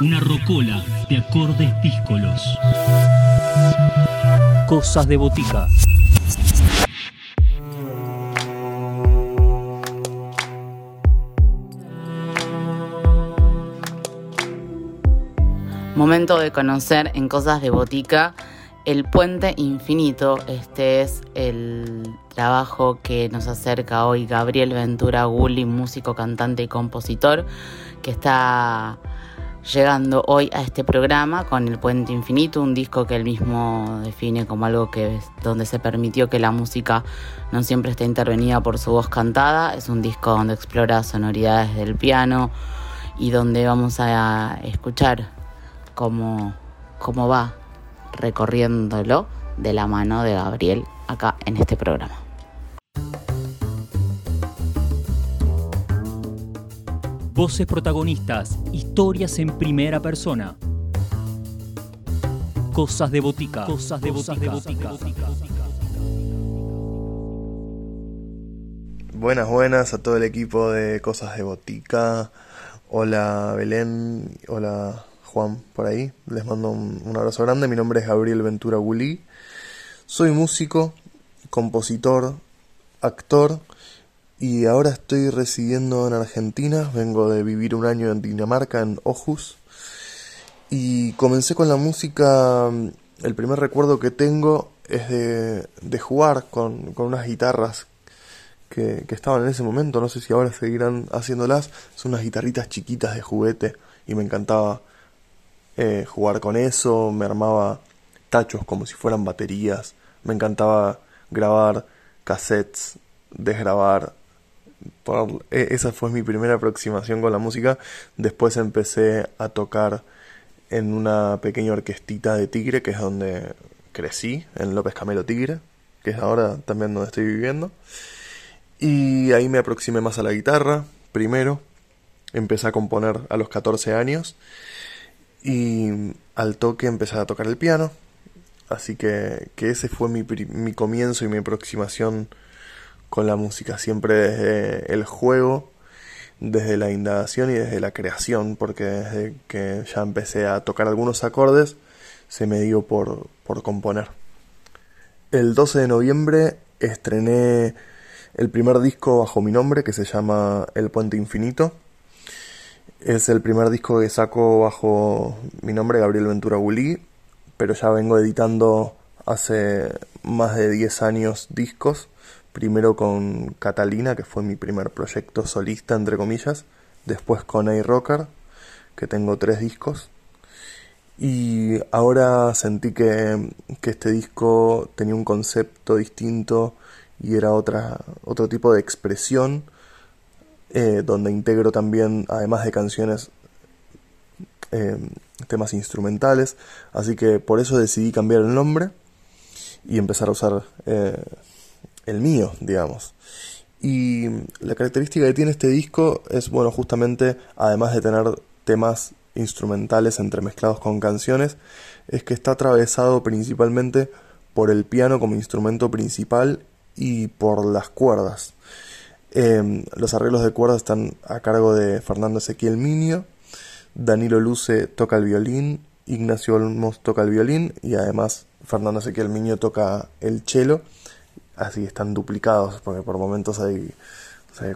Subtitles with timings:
[0.00, 2.42] Una rocola de acordes díscolos.
[4.66, 5.68] Cosas de botica.
[15.94, 18.34] Momento de conocer en Cosas de Botica
[18.84, 20.38] el Puente Infinito.
[20.48, 22.02] Este es el
[22.34, 27.46] trabajo que nos acerca hoy Gabriel Ventura Gulli, músico, cantante y compositor,
[28.02, 28.98] que está
[29.72, 34.46] llegando hoy a este programa con El Puente Infinito, un disco que él mismo define
[34.46, 37.04] como algo que donde se permitió que la música
[37.50, 39.74] no siempre esté intervenida por su voz cantada.
[39.74, 42.50] Es un disco donde explora sonoridades del piano
[43.18, 45.30] y donde vamos a escuchar
[45.94, 46.54] cómo,
[46.98, 47.54] cómo va
[48.12, 52.23] recorriéndolo de la mano de Gabriel acá en este programa.
[57.34, 60.54] Voces protagonistas, historias en primera persona.
[62.72, 63.64] Cosas de botica.
[63.64, 64.52] Cosas de botica.
[69.14, 72.30] Buenas, buenas a todo el equipo de Cosas de Botica.
[72.88, 76.12] Hola Belén, hola Juan por ahí.
[76.26, 77.66] Les mando un, abrazo grande.
[77.66, 79.20] Mi nombre es Gabriel Ventura Gulí.
[80.06, 80.94] Soy músico,
[81.50, 82.36] compositor,
[83.00, 83.58] actor
[84.38, 86.90] y ahora estoy residiendo en Argentina.
[86.94, 89.56] Vengo de vivir un año en Dinamarca, en Ojus.
[90.70, 92.70] Y comencé con la música.
[93.22, 97.86] El primer recuerdo que tengo es de, jugar con, unas guitarras
[98.68, 100.00] que, que, estaban en ese momento.
[100.00, 101.70] No sé si ahora seguirán haciéndolas.
[101.94, 103.74] Son unas guitarritas chiquitas de juguete
[104.06, 104.80] y me encantaba
[105.76, 107.80] eh, jugar con eso, me armaba
[108.30, 111.86] tachos como si fueran baterías, me encantaba grabar
[112.22, 112.98] cassettes,
[113.30, 114.12] desgrabar.
[115.50, 117.78] E, esa fue mi primera aproximación con la música.
[118.16, 120.02] Después empecé a tocar
[120.70, 123.54] en una pequeña orquestita de Tigre, que es donde
[123.92, 125.58] crecí, en López Camelo Tigre,
[126.02, 127.70] que es ahora también donde estoy viviendo.
[128.78, 131.60] Y ahí me aproximé más a la guitarra, primero.
[132.32, 134.36] Empecé a componer a los 14 años
[135.42, 137.92] y al toque empecé a tocar el piano.
[138.68, 142.28] Así que, que ese fue mi, mi comienzo y mi aproximación
[143.14, 143.78] con la música.
[143.78, 145.70] Siempre desde el juego,
[146.40, 148.56] desde la indagación y desde la creación.
[148.56, 151.76] Porque desde que ya empecé a tocar algunos acordes,
[152.28, 154.08] se me dio por, por componer.
[155.30, 157.74] El 12 de noviembre estrené
[158.34, 161.72] el primer disco bajo mi nombre que se llama El Puente Infinito
[163.04, 167.02] es el primer disco que saco bajo mi nombre, Gabriel Ventura Gulí,
[167.58, 169.92] pero ya vengo editando hace
[170.22, 172.08] más de 10 años discos.
[172.54, 176.64] Primero con Catalina, que fue mi primer proyecto solista, entre comillas.
[177.04, 178.28] Después con A-Rocker,
[178.94, 180.08] que tengo tres discos.
[181.18, 183.50] Y ahora sentí que,
[183.80, 186.74] que, este disco tenía un concepto distinto
[187.20, 189.64] y era otra, otro tipo de expresión
[190.70, 193.30] eh, donde integro también, además de canciones,
[194.70, 194.96] eh,
[195.48, 196.56] temas instrumentales.
[196.92, 198.90] Así que por eso decidí cambiar el nombre
[199.88, 201.20] y empezar a usar eh,
[202.06, 203.14] el mío, digamos.
[203.80, 204.28] Y
[204.60, 208.24] la característica que tiene este disco es, bueno, justamente, además de tener
[208.64, 211.56] temas instrumentales entremezclados con canciones,
[212.08, 214.10] es que está atravesado principalmente
[214.54, 216.60] por el piano como instrumento principal
[216.96, 218.54] y por las cuerdas.
[219.32, 223.24] Em, los arreglos de cuerdas están a cargo de Fernando Ezequiel Minio,
[223.94, 229.56] Danilo Luce toca el violín, Ignacio Olmos toca el violín y además Fernando Ezequiel Minio
[229.56, 230.82] toca el cello,
[231.56, 233.92] así están duplicados porque por momentos hay,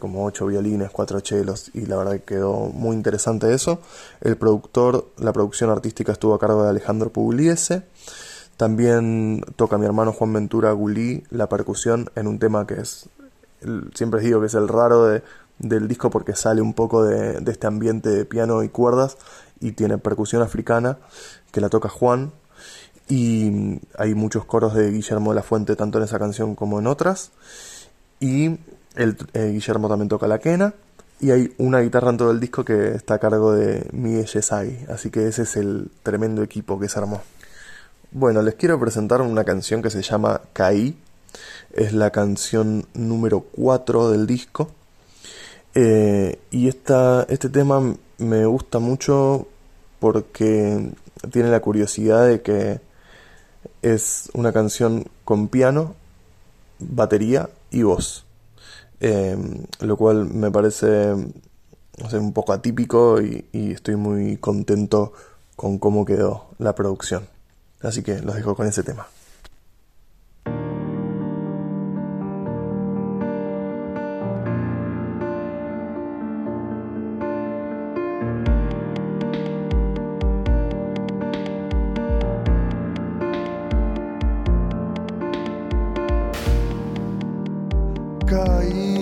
[0.01, 3.81] como ocho violines, cuatro chelos y la verdad que quedó muy interesante eso.
[4.21, 7.83] El productor, la producción artística estuvo a cargo de Alejandro Pugliese.
[8.57, 13.09] También toca mi hermano Juan Ventura Gulí la percusión en un tema que es
[13.95, 15.23] siempre digo que es el raro de,
[15.59, 19.19] del disco porque sale un poco de, este ambiente de piano y cuerdas
[19.61, 20.99] y tiene percusión africana
[21.51, 22.33] que la toca Juan
[23.09, 26.87] y hay muchos coros de Guillermo de la Fuente tanto en esa canción como en
[26.87, 27.31] otras.
[28.21, 28.59] Y
[28.97, 30.75] el, eh, Guillermo también toca la quena.
[31.21, 34.87] Y hay una guitarra en todo el disco que está a cargo de Miguel Yesai
[34.89, 37.23] así que ese es el tremendo equipo que se armó.
[38.13, 40.97] Bueno les quiero presentar una canción que se llama Caí.
[41.73, 44.71] Es la canción número 4 del disco.
[45.75, 49.49] Eh, y esta, este tema me gusta mucho
[49.99, 50.93] porque
[51.33, 52.81] tiene la curiosidad de que
[53.83, 55.95] es una canción con piano,
[56.79, 58.25] batería y voz.
[59.01, 59.37] Eh,
[59.81, 65.13] lo cual me parece un poco atípico y, y estoy muy contento
[65.57, 67.29] con cómo quedó la producción.
[67.81, 69.07] Así que los dejo con ese tema.
[88.29, 88.98] Caí,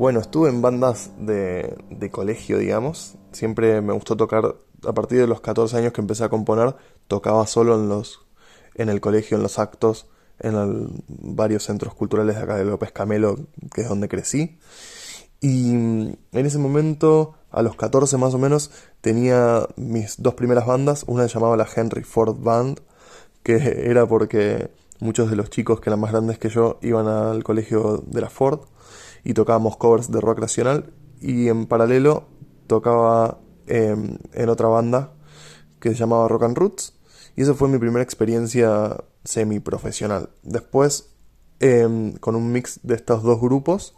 [0.00, 3.16] Bueno, estuve en bandas de, colegio, digamos.
[3.32, 4.56] Siempre me gustó tocar,
[4.88, 6.74] a partir de los 14 años que empecé a componer,
[7.06, 8.24] tocaba solo en los
[8.76, 10.06] en el colegio, en los actos,
[10.38, 13.40] en varios centros culturales de acá de López Camelo,
[13.74, 14.58] que es donde crecí.
[15.38, 18.70] Y mm, en ese momento, a los 14 más o menos,
[19.02, 21.04] tenía mis dos primeras bandas.
[21.08, 22.80] Una se llamaba la Henry Ford Band,
[23.42, 27.44] que era porque muchos de los chicos que eran más grandes que yo iban al
[27.44, 28.60] colegio de la Ford
[29.24, 30.92] y tocábamos covers de rock nacional.
[31.20, 32.26] Y en paralelo
[32.66, 35.12] tocaba em, en otra banda
[35.80, 36.94] que se llamaba Rock and Roots.
[37.36, 40.30] Y esa fue mi primera experiencia semiprofesional.
[40.42, 41.10] Después,
[41.60, 43.94] em, con un mix de estos dos grupos,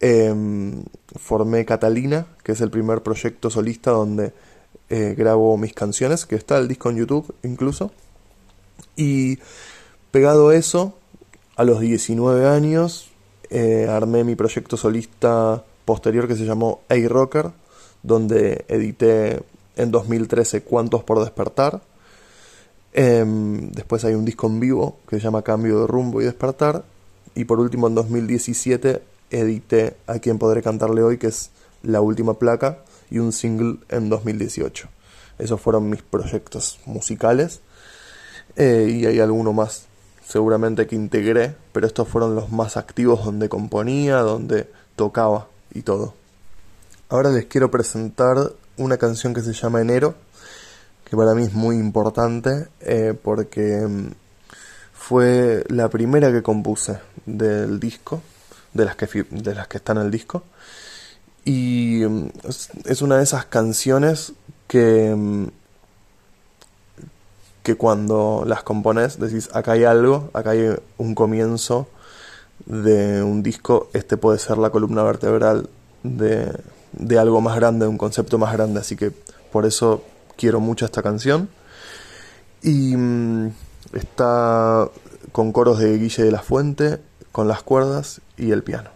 [0.00, 0.84] em,
[1.16, 4.32] formé Catalina, que es el primer proyecto solista donde
[4.88, 7.92] eh, grabo mis canciones, que está el disco en YouTube incluso.
[8.96, 9.38] Y
[10.10, 10.98] pegado a eso,
[11.56, 13.11] a los 19 años,
[13.54, 17.50] eh, armé mi proyecto solista posterior que se llamó A-Rocker,
[18.02, 19.42] donde edité
[19.76, 21.82] en 2013 Cuantos por despertar.
[22.94, 26.82] Em, después hay un disco en vivo que se llama Cambio de rumbo y despertar.
[27.34, 31.50] Y por último en 2017 edité A quien podré cantarle hoy, que es
[31.82, 32.78] la última placa,
[33.10, 34.88] y un single en 2018.
[35.38, 37.60] Esos fueron mis proyectos musicales.
[38.56, 39.86] Eh, y hay alguno más
[40.24, 46.14] seguramente que integré, pero estos fueron los más activos donde componía, donde tocaba y todo.
[47.08, 50.14] Ahora les quiero presentar una canción que se llama Enero,
[51.04, 54.12] que para mí es muy importante eh, porque mm,
[54.92, 58.22] fue la primera que compuse del disco,
[58.72, 60.44] de las que, de las que están en el disco.
[61.44, 64.32] Y mm, es, es una de esas canciones
[64.66, 65.48] que, mm,
[67.62, 71.88] que cuando las compones decís, acá hay algo, acá hay un comienzo
[72.66, 75.68] de un disco, este puede ser la columna vertebral
[76.02, 76.52] de,
[76.92, 79.12] de algo más grande, de un concepto más grande, así que
[79.52, 80.02] por eso
[80.36, 81.48] quiero mucho esta canción.
[82.62, 83.52] Y mm,
[83.94, 84.88] está
[85.32, 87.00] con coros de Guille de la Fuente,
[87.32, 88.90] con las cuerdas y el piano.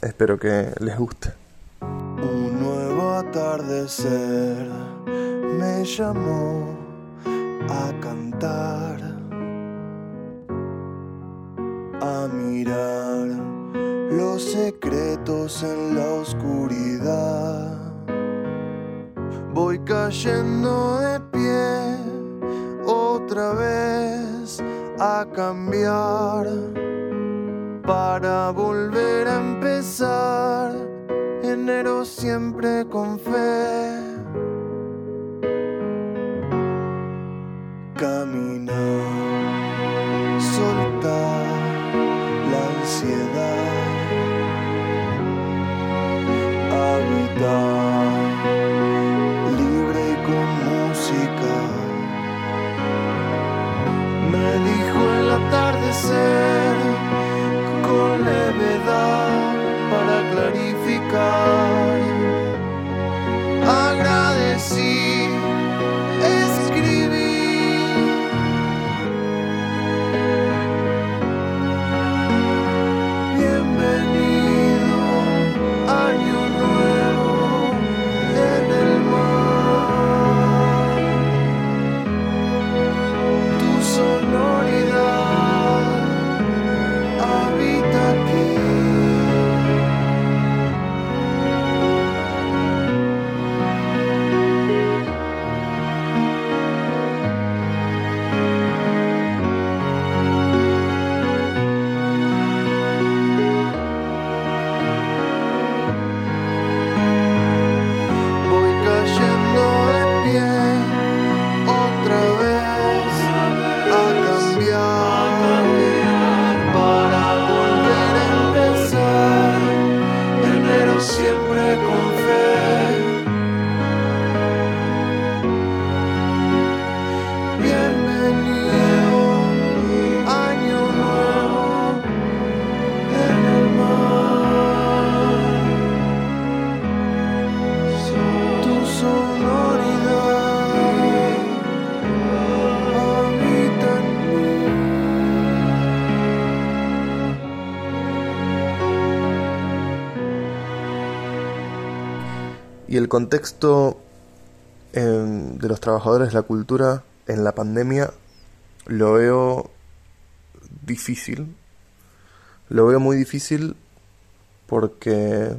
[0.00, 1.32] Espero que les guste.
[1.80, 4.66] Un nuevo atardecer
[5.58, 6.81] me llamó
[7.72, 9.00] a cantar,
[12.00, 13.26] a mirar
[14.10, 17.78] los secretos en la oscuridad.
[19.54, 21.96] Voy cayendo de pie
[22.84, 24.62] otra vez
[24.98, 26.46] a cambiar
[27.86, 30.74] para volver a empezar.
[31.42, 34.12] Enero siempre con fe.
[153.12, 153.98] Contexto
[154.94, 158.10] eh, de los trabajadores de la cultura en la pandemia
[158.86, 159.70] lo veo
[160.80, 161.54] difícil.
[162.70, 163.76] Lo veo muy difícil
[164.66, 165.54] porque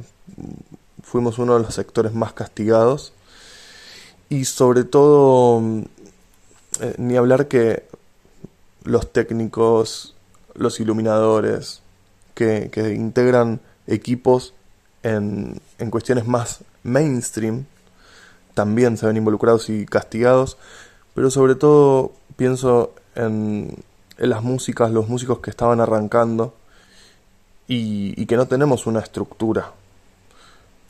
[1.04, 3.12] fuimos uno de los sectores más castigados
[4.28, 5.62] y sobre todo
[6.80, 7.84] eh, ni hablar que
[8.82, 10.16] los técnicos,
[10.54, 11.82] los iluminadores
[12.34, 14.54] que, que integran equipos
[15.04, 17.66] en, en cuestiones más mainstream
[18.54, 20.56] también se ven involucrados y castigados,
[21.14, 23.76] pero sobre todo pienso en,
[24.18, 26.54] en las músicas, los músicos que estaban arrancando
[27.66, 29.72] y, que no tenemos una estructura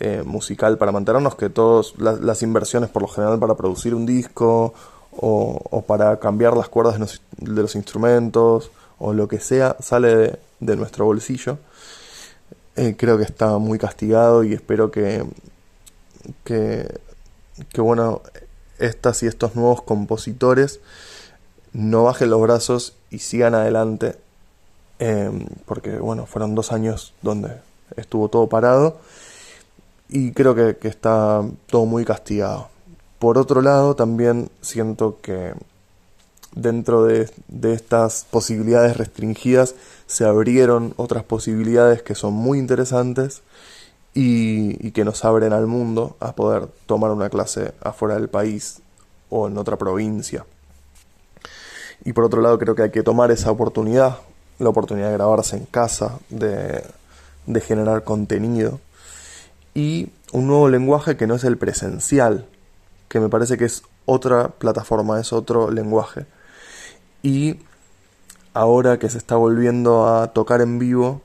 [0.00, 4.74] eh, musical para mantenernos, que todas las inversiones por lo general para producir un disco
[5.16, 6.98] o, para cambiar las cuerdas
[7.38, 11.58] de los, instrumentos o lo que sea sale de nuestro bolsillo.
[12.76, 15.24] Eh, creo que está muy castigado y espero que,
[16.44, 16.88] que,
[17.76, 18.22] bueno,
[18.78, 20.80] estas y estos nuevos compositores
[21.72, 24.16] no bajen los brazos y sigan adelante,
[24.98, 25.30] eh,
[25.66, 27.60] porque bueno, fueron dos años donde
[27.96, 28.98] estuvo todo parado
[30.08, 32.68] y creo que, que está todo muy castigado.
[33.20, 35.54] Por otro lado, también siento que
[36.54, 39.74] dentro de, de, estas posibilidades restringidas
[40.06, 43.42] se abrieron otras posibilidades que son muy interesantes
[44.14, 48.80] y, que nos abren al mundo a poder tomar una clase afuera del país
[49.28, 50.46] o en otra provincia.
[52.04, 54.18] Y por otro lado creo que hay que tomar esa oportunidad,
[54.58, 56.84] la oportunidad de grabarse en casa, de,
[57.46, 58.80] de generar contenido
[59.74, 62.46] y un nuevo lenguaje que no es el presencial,
[63.08, 66.26] que me parece que es otra plataforma, es otro lenguaje.
[67.22, 67.58] Y
[68.54, 71.20] ahora que se está volviendo a tocar en vivo,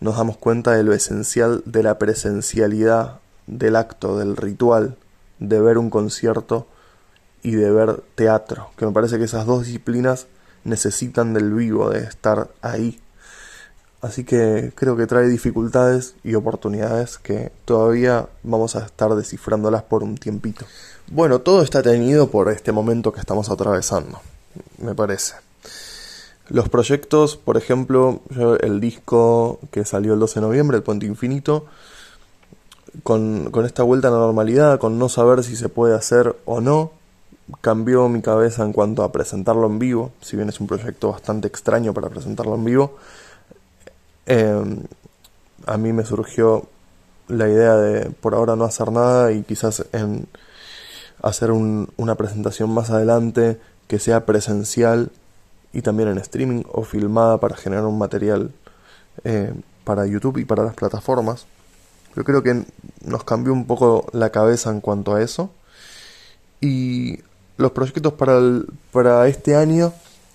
[0.00, 4.96] nos damos cuenta de lo esencial de la presencialidad del acto, del ritual,
[5.38, 6.66] de ver un concierto
[7.42, 10.26] y de ver teatro, que me parece que esas dos disciplinas
[10.64, 13.00] necesitan del vivo, de estar ahí.
[14.00, 20.02] Así que creo que trae dificultades y oportunidades que todavía vamos a estar descifrándolas por
[20.02, 20.66] un tiempito.
[21.10, 24.20] Bueno, todo está tenido por este momento que estamos atravesando,
[24.78, 25.34] me parece.
[26.48, 28.20] Los proyectos, por ejemplo,
[28.60, 31.66] el disco que salió el 12 de noviembre, El Puente Infinito,
[33.02, 36.60] con, con esta vuelta a la normalidad, con no saber si se puede hacer o
[36.60, 36.92] no,
[37.60, 41.48] cambió mi cabeza en cuanto a presentarlo en vivo, si bien es un proyecto bastante
[41.48, 42.96] extraño para presentarlo en vivo.
[44.26, 44.84] Eh,
[45.66, 46.66] a mí me surgió
[47.28, 50.26] la idea de por ahora no hacer nada y quizás en
[51.22, 53.58] hacer una presentación más adelante
[53.88, 55.10] que sea presencial
[55.74, 58.52] y también en streaming o filmada para generar un material
[59.24, 59.52] eh,
[59.82, 61.46] para YouTube y para las plataformas.
[62.16, 62.64] Yo creo que
[63.04, 65.50] nos cambió un poco la cabeza en cuanto a eso.
[66.60, 67.18] Y
[67.56, 68.40] los proyectos para,
[68.92, 69.92] para este año,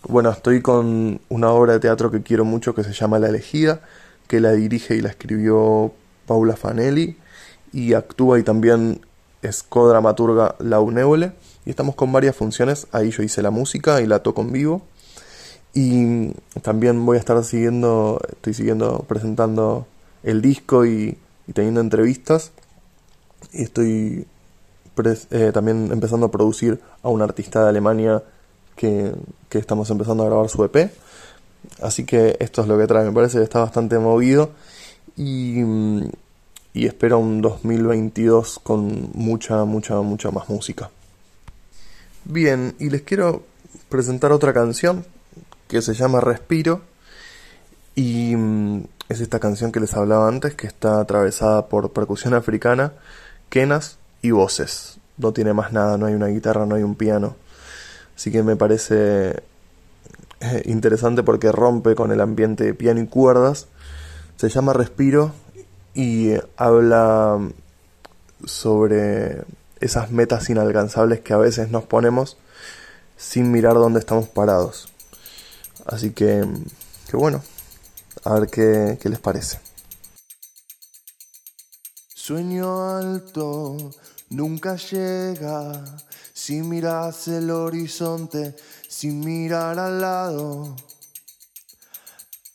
[0.08, 3.80] bueno, estoy con una obra de teatro que quiero mucho que se llama La elegida,
[4.28, 5.94] que la dirige y la escribió
[6.28, 7.18] Paula Fanelli
[7.72, 9.02] y actúa y también
[9.42, 11.32] es co-dramaturga Lau Neule.
[11.66, 14.82] Y estamos con varias funciones, ahí yo hice la música y la toco en vivo.
[15.74, 19.88] Y también voy a estar siguiendo, estoy siguiendo presentando
[20.24, 22.52] el disco y, y teniendo entrevistas.
[23.54, 24.26] Y estoy
[25.32, 28.22] eh, también empezando a producir a un artista de Alemania
[28.76, 29.14] que,
[29.52, 30.92] estamos empezando a grabar su EP.
[31.82, 34.52] Así que esto es lo que trae, me parece que está bastante movido
[35.16, 35.62] y,
[36.74, 40.90] y espero un 2022 con mucha, mucha, mucha más música.
[42.26, 43.44] Bien, y les quiero
[43.90, 45.06] presentar otra canción
[45.70, 46.82] que se llama Respiro
[47.96, 52.94] y mm, es esta canción que les hablaba antes que está atravesada por percusión africana,
[53.50, 54.98] quenas y voces.
[55.18, 57.36] No tiene más nada, no hay una guitarra, no hay un piano.
[58.16, 59.44] Así que me parece
[60.40, 63.68] eh, interesante porque rompe con el ambiente de piano y cuerdas.
[64.38, 65.34] Se llama Respiro
[65.94, 67.40] y habla
[68.44, 69.44] sobre
[69.80, 72.38] esas metas inalcanzables que a veces nos ponemos
[73.18, 74.90] sin mirar dónde estamos parados.
[75.90, 76.46] Así que,
[77.14, 77.42] bueno,
[78.24, 79.60] a ver qué, qué les parece.
[82.14, 83.92] Sueño alto
[84.30, 85.84] nunca llega
[86.32, 88.56] si miras el horizonte
[88.88, 90.76] sin mirar al lado.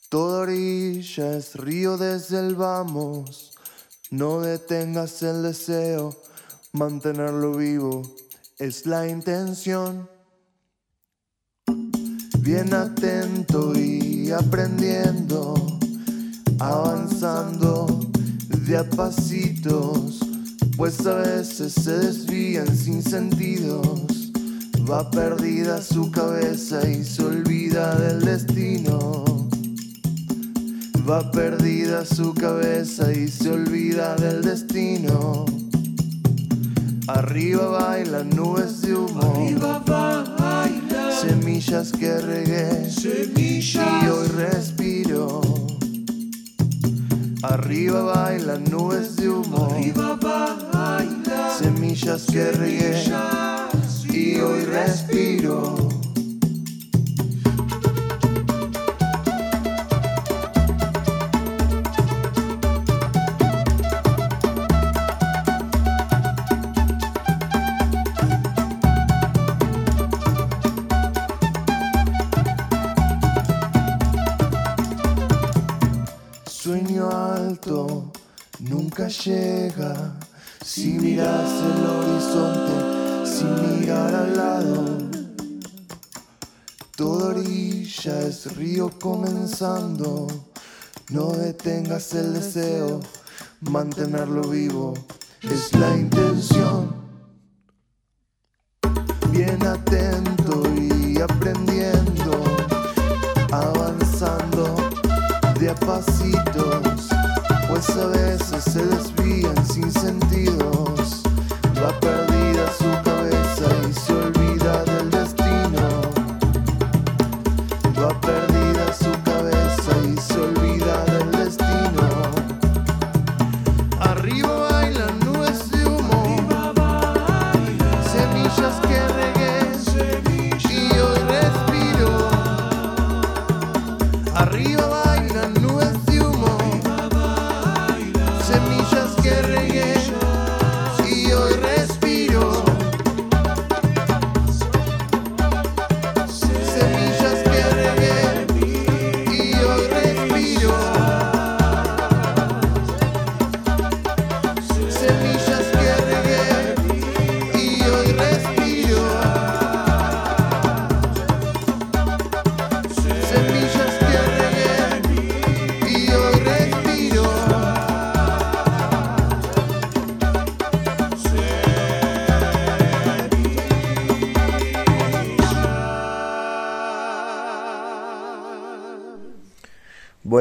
[0.08, 3.52] Toda orilla es río desde el vamos.
[4.10, 6.14] No detengas el deseo,
[6.72, 8.02] mantenerlo vivo
[8.58, 10.08] es la intención.
[12.44, 15.54] Bien atento y aprendiendo,
[16.60, 17.86] avanzando
[18.66, 20.20] de a pasitos
[20.76, 24.32] pues a veces se desvían sin sentidos.
[24.90, 29.24] Va perdida su cabeza y se olvida del destino.
[31.08, 35.46] Va perdida su cabeza y se olvida del destino.
[37.06, 39.20] Arriba bailan nubes de humo.
[39.22, 40.33] Arriba
[41.26, 42.90] Semillas que regué.
[42.90, 44.02] Semillas.
[44.02, 45.40] Y hoy respiro.
[47.42, 49.70] Arriba bailan nubes de humo.
[49.70, 50.18] Arriba
[50.70, 51.24] bailan
[51.58, 53.04] semillas que regué
[54.12, 55.93] y hoy respiro.
[79.22, 80.14] Llega
[80.64, 84.98] si miras el horizonte sin mirar al lado.
[86.96, 90.26] Toda orilla es río comenzando.
[91.10, 93.00] No detengas el deseo,
[93.60, 94.94] mantenerlo vivo
[95.42, 96.94] es la intención.
[99.30, 102.42] Bien atento y aprendiendo,
[103.50, 104.76] avanzando
[105.58, 106.83] de a pasitos
[107.74, 111.22] pues a veces se desvían sin sentidos.
[111.76, 112.93] Va perdida su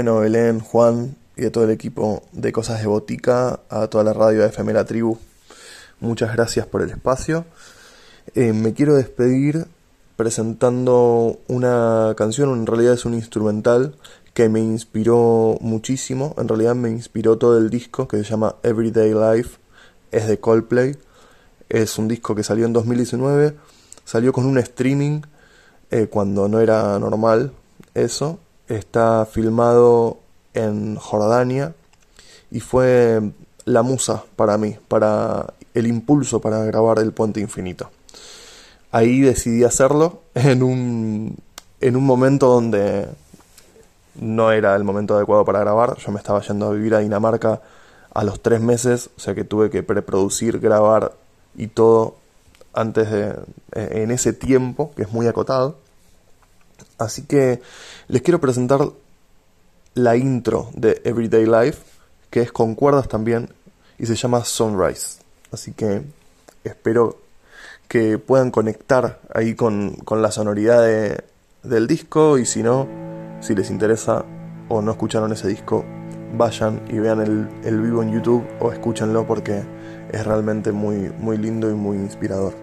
[0.03, 4.11] bueno, Belén, Juan y a todo el equipo de Cosas de Botica, a toda la
[4.11, 5.17] radio de FM La Tribu,
[6.01, 7.45] muchas gracias por el espacio.
[8.35, 9.65] Eh, me quiero despedir
[10.17, 13.95] presentando una canción, en realidad es un instrumental
[14.33, 19.13] que me inspiró muchísimo, en realidad me inspiró todo el disco que se llama Everyday
[19.13, 19.57] Life,
[20.11, 20.97] es de Coldplay,
[21.69, 23.55] es un disco que salió en 2019,
[24.03, 25.21] salió con un streaming
[25.91, 27.53] eh, cuando no era normal
[27.93, 28.39] eso,
[28.75, 30.17] está filmado
[30.53, 31.73] en Jordania
[32.51, 33.21] y fue
[33.65, 37.89] la musa para mí, para el impulso para grabar El Puente Infinito.
[38.91, 41.37] Ahí decidí hacerlo en un,
[41.81, 43.07] en un momento donde
[44.19, 45.97] no era el momento adecuado para grabar.
[45.97, 47.61] Yo me estaba yendo a vivir a Dinamarca
[48.13, 51.13] a los tres meses, o sea que tuve que preproducir, grabar
[51.55, 52.15] y todo
[52.73, 53.35] antes de
[53.71, 55.77] en ese tiempo que es muy acotado.
[56.97, 57.61] Así que
[58.07, 58.81] les quiero presentar
[59.95, 61.79] la intro de Everyday Life,
[62.29, 63.49] que es con cuerdas también
[63.99, 65.19] y se llama Sunrise.
[65.51, 66.03] Así que
[66.63, 67.19] espero
[67.87, 71.23] que puedan conectar ahí con, con la sonoridad de,
[71.63, 72.87] del disco y si no,
[73.41, 74.25] si les interesa
[74.69, 75.85] o no escucharon ese disco,
[76.35, 79.63] vayan y vean el, el vivo en YouTube o escúchenlo porque
[80.11, 82.62] es realmente muy, muy lindo y muy inspirador.